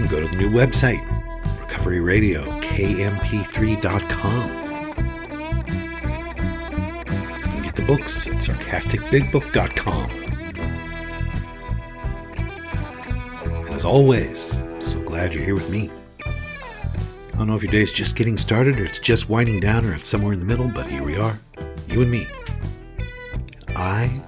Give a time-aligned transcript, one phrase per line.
[0.00, 1.04] can go to the new website,
[1.60, 4.50] Recovery Radio, KMP3.com.
[7.36, 10.10] You can get the books at sarcasticbigbook.com.
[13.66, 15.90] And as always, so glad you're here with me.
[16.24, 19.94] I don't know if your day's just getting started or it's just winding down or
[19.94, 21.38] it's somewhere in the middle, but here we are,
[21.88, 22.26] you and me.
[23.76, 24.22] I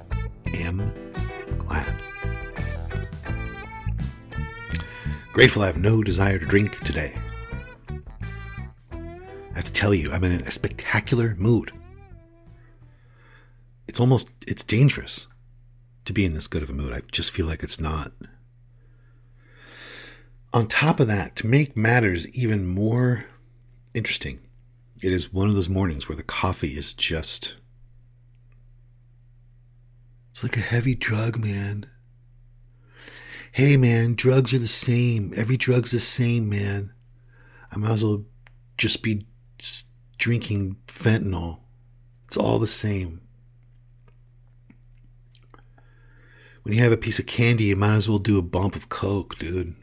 [5.32, 7.14] Grateful I have no desire to drink today.
[7.90, 11.72] I have to tell you, I'm in a spectacular mood.
[13.88, 15.28] It's almost it's dangerous
[16.04, 16.92] to be in this good of a mood.
[16.92, 18.12] I just feel like it's not.
[20.52, 23.24] On top of that, to make matters even more
[23.94, 24.40] interesting,
[25.00, 27.54] it is one of those mornings where the coffee is just
[30.30, 31.86] it's like a heavy drug, man.
[33.52, 35.34] Hey, man, drugs are the same.
[35.36, 36.90] Every drug's the same, man.
[37.70, 38.24] I might as well
[38.78, 39.26] just be
[40.16, 41.58] drinking fentanyl.
[42.24, 43.20] It's all the same.
[46.62, 48.88] When you have a piece of candy, you might as well do a bump of
[48.88, 49.74] coke, dude.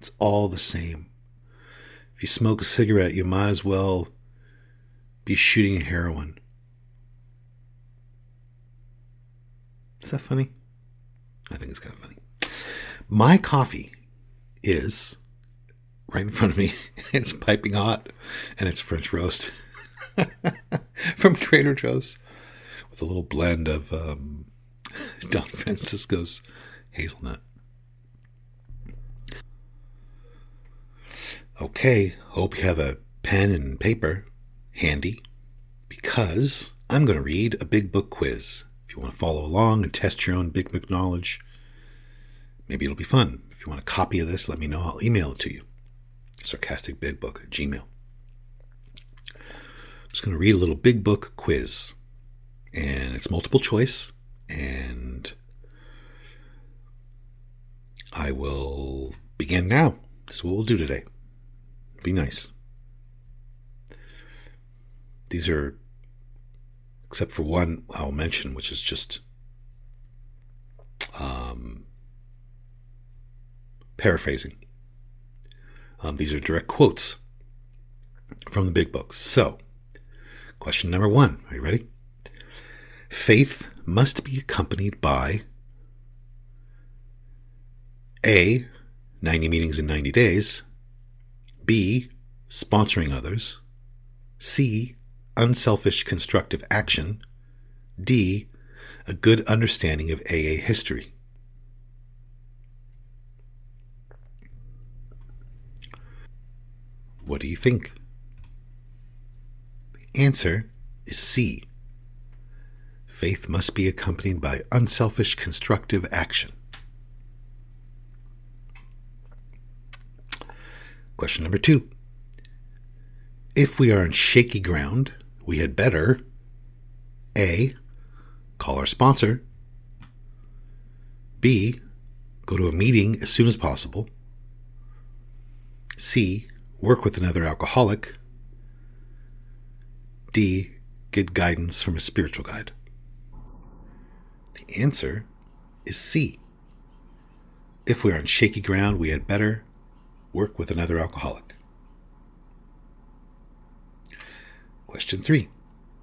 [0.00, 1.06] It's all the same.
[2.16, 4.08] If you smoke a cigarette, you might as well
[5.24, 6.38] be shooting heroin.
[10.02, 10.50] Is that funny?
[11.52, 12.05] I think it's kind of funny.
[13.08, 13.92] My coffee
[14.62, 15.16] is
[16.12, 16.74] right in front of me.
[17.12, 18.08] It's piping hot
[18.58, 19.50] and it's French roast
[21.16, 22.18] from Trader Joe's
[22.90, 24.46] with a little blend of um,
[25.30, 26.42] Don Francisco's
[26.90, 27.40] hazelnut.
[31.60, 34.26] Okay, hope you have a pen and paper
[34.72, 35.22] handy
[35.88, 39.84] because I'm going to read a big book quiz if you want to follow along
[39.84, 41.40] and test your own Big Book knowledge,
[42.68, 43.42] maybe it'll be fun.
[43.50, 44.80] If you want a copy of this, let me know.
[44.80, 45.64] I'll email it to you.
[46.42, 47.82] Sarcasticbigbook at gmail.
[49.34, 51.94] I'm just going to read a little big book quiz.
[52.72, 54.12] And it's multiple choice.
[54.48, 55.32] And
[58.12, 59.96] I will begin now.
[60.26, 61.04] This is what we'll do today.
[62.02, 62.52] Be nice.
[65.30, 65.76] These are
[67.04, 69.20] except for one I'll mention, which is just
[71.18, 71.75] um,
[73.96, 74.56] paraphrasing.
[76.00, 77.16] Um, these are direct quotes
[78.50, 79.16] from the big books.
[79.16, 79.58] So,
[80.58, 81.86] question number one Are you ready?
[83.08, 85.42] Faith must be accompanied by
[88.24, 88.66] A.
[89.22, 90.62] 90 meetings in 90 days,
[91.64, 92.10] B.
[92.48, 93.60] Sponsoring others,
[94.38, 94.96] C
[95.36, 97.20] unselfish constructive action.
[98.02, 98.48] D.
[99.06, 101.12] A good understanding of AA history.
[107.26, 107.92] What do you think?
[109.94, 110.70] The answer
[111.06, 111.64] is C.
[113.06, 116.52] Faith must be accompanied by unselfish constructive action.
[121.16, 121.88] Question number two.
[123.56, 125.12] If we are on shaky ground,
[125.44, 126.20] we had better
[127.36, 127.72] A.
[128.58, 129.42] Call our sponsor.
[131.40, 131.80] B.
[132.44, 134.08] Go to a meeting as soon as possible.
[135.96, 136.46] C.
[136.80, 138.16] Work with another alcoholic.
[140.32, 140.72] D.
[141.10, 142.72] Get guidance from a spiritual guide.
[144.54, 145.24] The answer
[145.86, 146.38] is C.
[147.86, 149.64] If we are on shaky ground, we had better
[150.32, 151.54] work with another alcoholic.
[154.86, 155.48] Question three.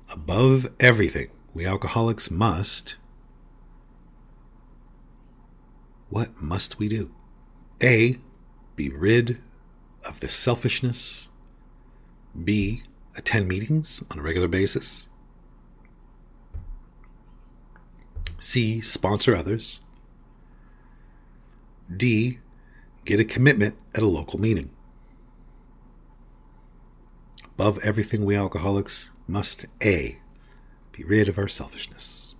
[0.09, 2.95] Above everything, we alcoholics must.
[6.09, 7.11] What must we do?
[7.81, 8.17] A.
[8.75, 9.39] be rid
[10.05, 11.29] of this selfishness.
[12.43, 12.83] B.
[13.15, 15.07] Attend meetings on a regular basis.
[18.39, 18.81] C.
[18.81, 19.79] Sponsor others.
[21.95, 22.39] D.
[23.05, 24.71] Get a commitment at a local meeting.
[27.45, 30.19] Above everything, we alcoholics must A.
[30.91, 32.35] Be rid of our selfishness.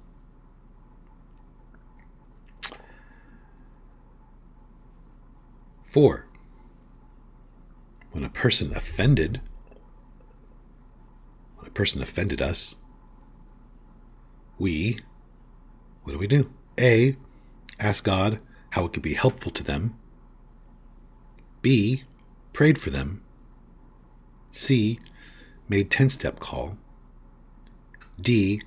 [5.85, 6.25] Four.
[8.13, 9.41] When a person offended,
[11.57, 12.77] when a person offended us,
[14.59, 14.99] we,
[16.03, 16.51] what do we do?
[16.79, 17.17] A.
[17.79, 18.39] Ask God
[18.69, 19.95] how it could be helpful to them.
[21.63, 22.03] B.
[22.53, 23.23] Prayed for them.
[24.51, 24.99] C.
[25.67, 26.77] Made 10 step call.
[28.21, 28.61] D.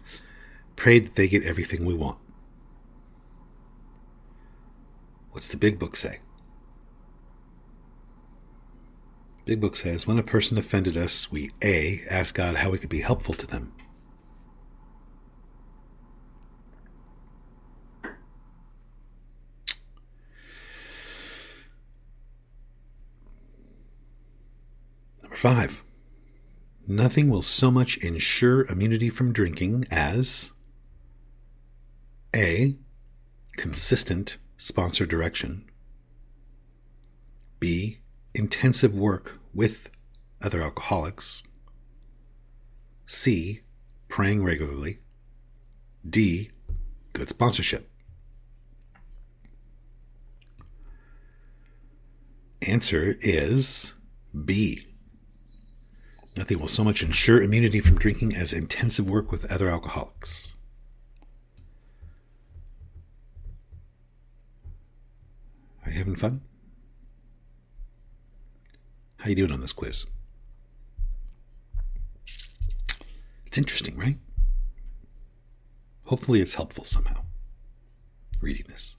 [0.75, 2.19] Prayed that they get everything we want.
[5.31, 6.19] What's the big book say?
[9.46, 12.02] Big book says when a person offended us, we A.
[12.10, 13.72] Ask God how we could be helpful to them.
[25.22, 25.84] Number five.
[26.88, 30.50] Nothing will so much ensure immunity from drinking as
[32.34, 32.76] A.
[33.56, 35.70] Consistent sponsor direction.
[37.60, 38.00] B.
[38.37, 39.88] Intensive work with
[40.43, 41.43] other alcoholics.
[43.06, 43.62] C.
[44.11, 44.99] Praying regularly.
[46.06, 46.50] D.
[47.15, 47.88] Good sponsorship.
[52.61, 53.94] Answer is
[54.44, 54.87] B.
[56.37, 60.56] Nothing will so much ensure immunity from drinking as intensive work with other alcoholics.
[65.87, 66.43] Are you having fun?
[69.26, 70.06] How you doing on this quiz?
[73.44, 74.19] It's interesting, right?
[76.05, 77.25] Hopefully it's helpful somehow
[78.40, 78.94] reading this.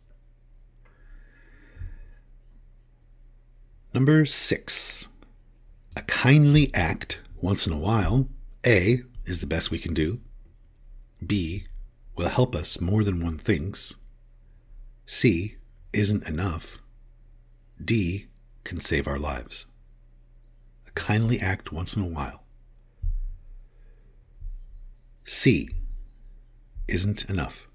[3.94, 5.08] Number 6.
[5.96, 8.28] A kindly act once in a while,
[8.66, 10.20] A, is the best we can do.
[11.26, 11.68] B,
[12.18, 13.96] will help us more than one thinks.
[15.06, 15.56] C,
[15.94, 16.80] isn't enough.
[17.82, 18.28] D,
[18.66, 19.68] can save our lives.
[20.98, 22.42] Kindly act once in a while.
[25.24, 25.70] C,
[26.88, 27.68] isn't enough.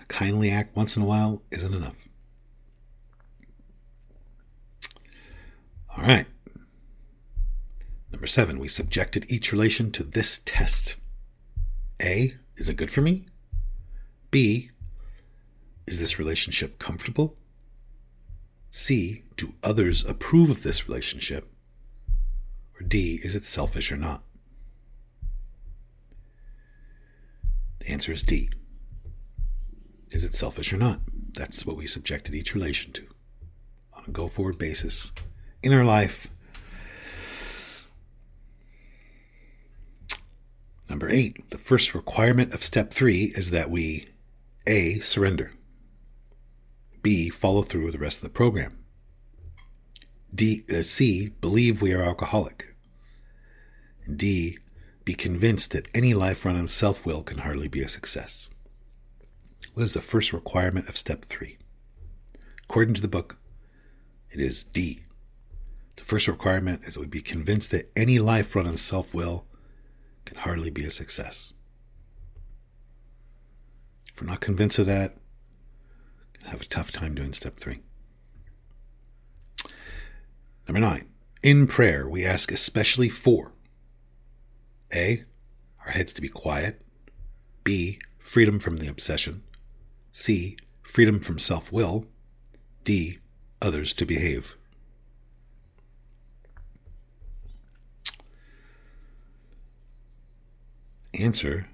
[0.00, 2.08] A kindly act once in a while isn't enough.
[5.96, 6.26] All right.
[8.12, 10.96] Number seven, we subjected each relation to this test.
[12.00, 13.26] A, is it good for me?
[14.30, 14.70] B,
[15.86, 17.36] is this relationship comfortable?
[18.70, 21.50] C, do others approve of this relationship?
[22.78, 24.22] Or D, is it selfish or not?
[27.78, 28.50] The answer is D.
[30.10, 31.00] Is it selfish or not?
[31.32, 33.06] That's what we subjected each relation to
[33.94, 35.12] on a go forward basis
[35.62, 36.28] in our life.
[40.88, 44.08] Number eight, the first requirement of step three is that we
[44.66, 45.52] A, surrender,
[47.06, 48.78] B, follow through with the rest of the program,
[50.34, 52.74] D, uh, C, believe we are alcoholic,
[54.12, 54.58] D,
[55.04, 58.50] be convinced that any life run on self will can hardly be a success.
[59.74, 61.58] What is the first requirement of step three?
[62.64, 63.38] According to the book,
[64.32, 65.04] it is D.
[65.94, 69.46] The first requirement is that we be convinced that any life run on self will
[70.24, 71.52] can hardly be a success.
[74.12, 75.18] If we're not convinced of that,
[76.46, 77.80] have a tough time doing step three.
[80.68, 81.08] Number nine,
[81.42, 83.52] in prayer, we ask especially for
[84.92, 85.24] A,
[85.84, 86.82] our heads to be quiet,
[87.62, 89.42] B, freedom from the obsession,
[90.12, 92.06] C, freedom from self will,
[92.84, 93.18] D,
[93.62, 94.56] others to behave.
[101.14, 101.68] Answer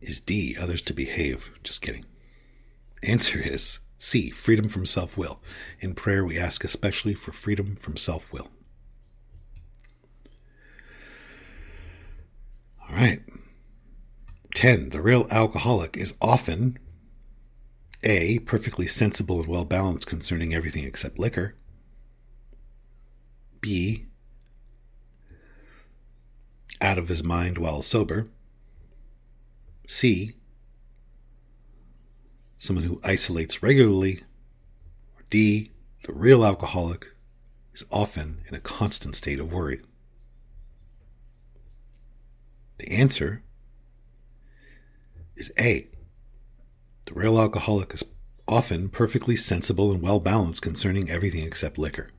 [0.00, 1.50] is D, others to behave.
[1.62, 2.04] Just kidding.
[3.02, 5.40] Answer is C, freedom from self will.
[5.80, 8.50] In prayer, we ask especially for freedom from self will.
[12.82, 13.22] All right.
[14.54, 14.90] 10.
[14.90, 16.78] The real alcoholic is often
[18.02, 21.56] A, perfectly sensible and well balanced concerning everything except liquor.
[23.60, 24.06] B,
[26.80, 28.28] out of his mind while sober.
[29.88, 30.34] C,
[32.64, 34.22] someone who isolates regularly.
[35.16, 35.70] Or D,
[36.02, 37.08] the real alcoholic
[37.74, 39.82] is often in a constant state of worry.
[42.78, 43.42] The answer
[45.36, 45.88] is A.
[47.06, 48.04] The real alcoholic is
[48.48, 52.10] often perfectly sensible and well balanced concerning everything except liquor.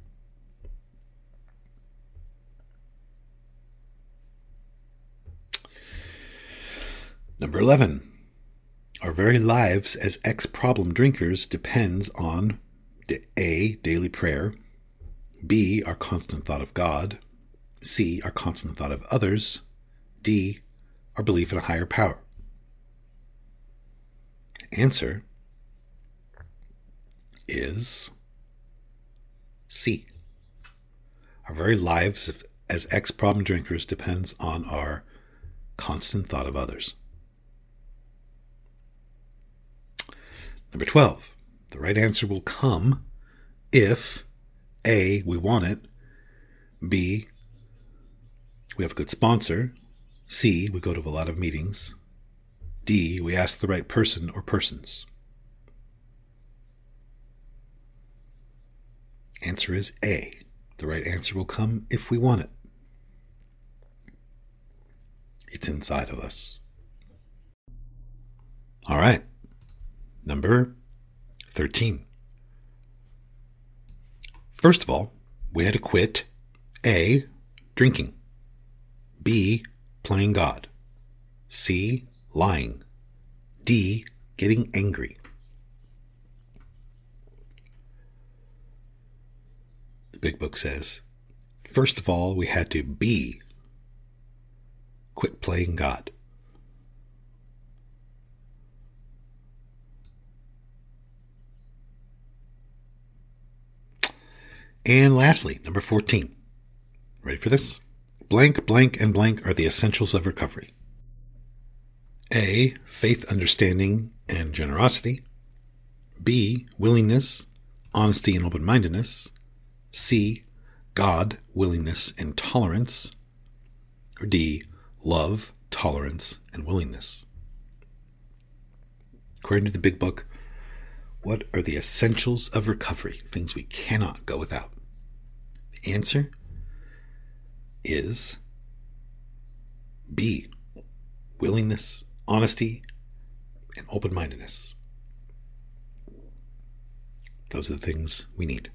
[7.40, 8.15] Number 11.
[9.06, 12.60] Our very lives as ex problem drinkers depends on
[13.38, 13.76] A.
[13.84, 14.56] Daily prayer,
[15.46, 15.84] B.
[15.84, 17.20] Our constant thought of God,
[17.84, 18.20] C.
[18.24, 19.62] Our constant thought of others,
[20.24, 20.62] D.
[21.18, 22.18] Our belief in a higher power.
[24.72, 25.24] Answer
[27.48, 28.10] is
[29.68, 30.08] C.
[31.48, 32.32] Our very lives
[32.68, 35.04] as ex problem drinkers depends on our
[35.78, 36.96] constant thought of others.
[40.76, 41.38] Number 12.
[41.72, 43.06] The right answer will come
[43.72, 44.26] if
[44.84, 45.80] A, we want it,
[46.86, 47.30] B,
[48.76, 49.74] we have a good sponsor,
[50.28, 51.96] C, we go to a lot of meetings,
[52.84, 55.06] D, we ask the right person or persons.
[59.44, 60.34] Answer is A.
[60.80, 62.50] The right answer will come if we want it.
[65.48, 66.60] It's inside of us.
[68.88, 69.24] All right.
[70.46, 70.76] Number
[71.56, 72.06] 13.
[74.54, 75.12] First of all,
[75.52, 76.26] we had to quit
[76.86, 77.26] A.
[77.74, 78.14] Drinking.
[79.24, 79.66] B.
[80.04, 80.68] Playing God.
[81.48, 82.06] C.
[82.36, 82.84] Lying.
[83.64, 84.06] D.
[84.38, 85.18] Getting angry.
[90.12, 91.02] The big book says,
[91.74, 93.42] first of all, we had to be.
[95.16, 96.12] Quit playing God.
[104.86, 106.36] And lastly, number 14.
[107.24, 107.80] Ready for this?
[108.30, 110.74] Blank, blank, and blank are the essentials of recovery.
[112.32, 112.76] A.
[112.86, 115.22] Faith, understanding, and generosity.
[116.24, 116.68] B.
[116.78, 117.48] Willingness,
[117.94, 119.30] honesty, and open mindedness.
[119.92, 120.44] C.
[120.94, 123.16] God, willingness, and tolerance.
[124.22, 124.64] Or D.
[125.04, 127.26] Love, tolerance, and willingness.
[129.40, 130.26] According to the big book,
[131.22, 133.22] what are the essentials of recovery?
[133.32, 134.75] Things we cannot go without.
[135.86, 136.32] Answer
[137.84, 138.38] is
[140.14, 140.48] B.
[141.40, 142.84] Willingness, honesty,
[143.78, 144.74] and open mindedness.
[147.50, 148.72] Those are the things we need.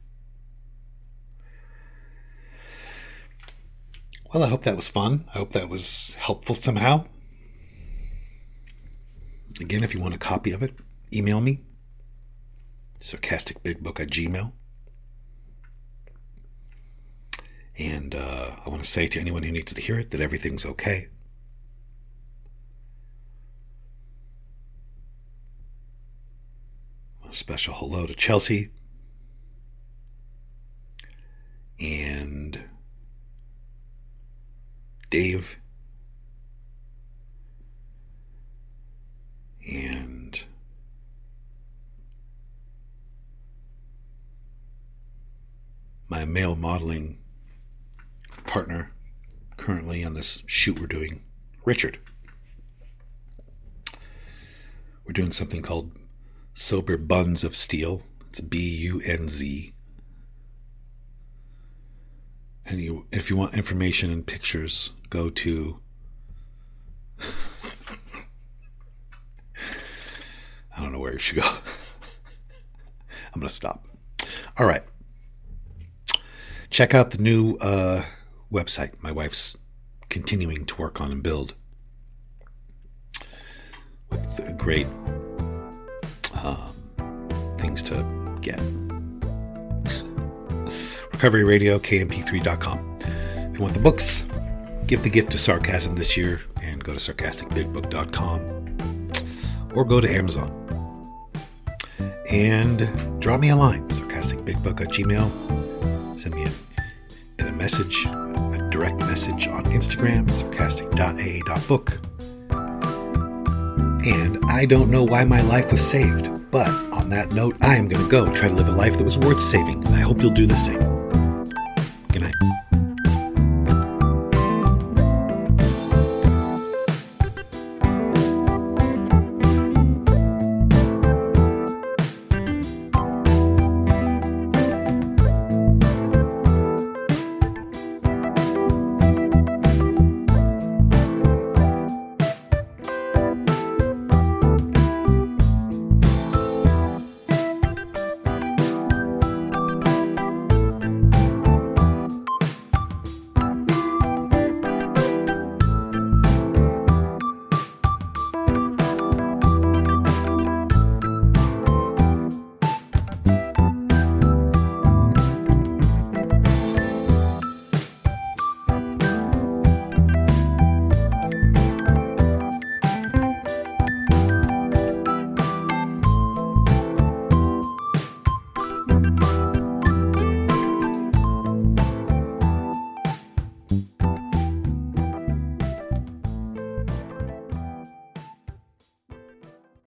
[4.32, 5.24] Well, I hope that was fun.
[5.34, 7.06] I hope that was helpful somehow.
[9.60, 10.74] Again, if you want a copy of it,
[11.12, 11.62] email me
[13.00, 14.52] sarcasticbigbook at gmail.
[17.80, 20.66] And uh, I want to say to anyone who needs to hear it that everything's
[20.66, 21.08] okay.
[27.26, 28.68] A special hello to Chelsea
[31.80, 32.64] and
[35.08, 35.56] Dave
[39.66, 40.38] and
[46.10, 47.16] my male modeling
[48.50, 48.92] partner
[49.56, 51.22] currently on this shoot we're doing,
[51.64, 52.00] Richard.
[55.04, 55.92] We're doing something called
[56.52, 58.02] Sober Buns of Steel.
[58.28, 59.72] It's B U N Z.
[62.66, 65.78] And you, if you want information and pictures, go to.
[70.76, 71.42] I don't know where you should go.
[73.32, 73.86] I'm going to stop.
[74.58, 74.82] All right.
[76.70, 78.04] Check out the new uh,
[78.52, 79.56] website my wife's
[80.08, 81.54] continuing to work on and build
[84.10, 84.86] with great
[86.42, 86.72] um,
[87.58, 88.04] things to
[88.40, 88.60] get.
[91.12, 92.98] Recovery Radio, KMP3.com.
[93.00, 94.24] If you want the books,
[94.86, 99.10] give the gift of sarcasm this year and go to sarcasticbigbook.com
[99.74, 100.56] or go to Amazon.
[102.28, 106.18] And drop me a line, sarcasticbigbook at gmail.
[106.18, 106.46] Send me
[107.38, 108.06] a, a message,
[108.70, 111.98] direct message on Instagram, sarcastic.aa.book.
[114.06, 117.88] And I don't know why my life was saved, but on that note, I am
[117.88, 120.22] going to go try to live a life that was worth saving, and I hope
[120.22, 120.99] you'll do the same.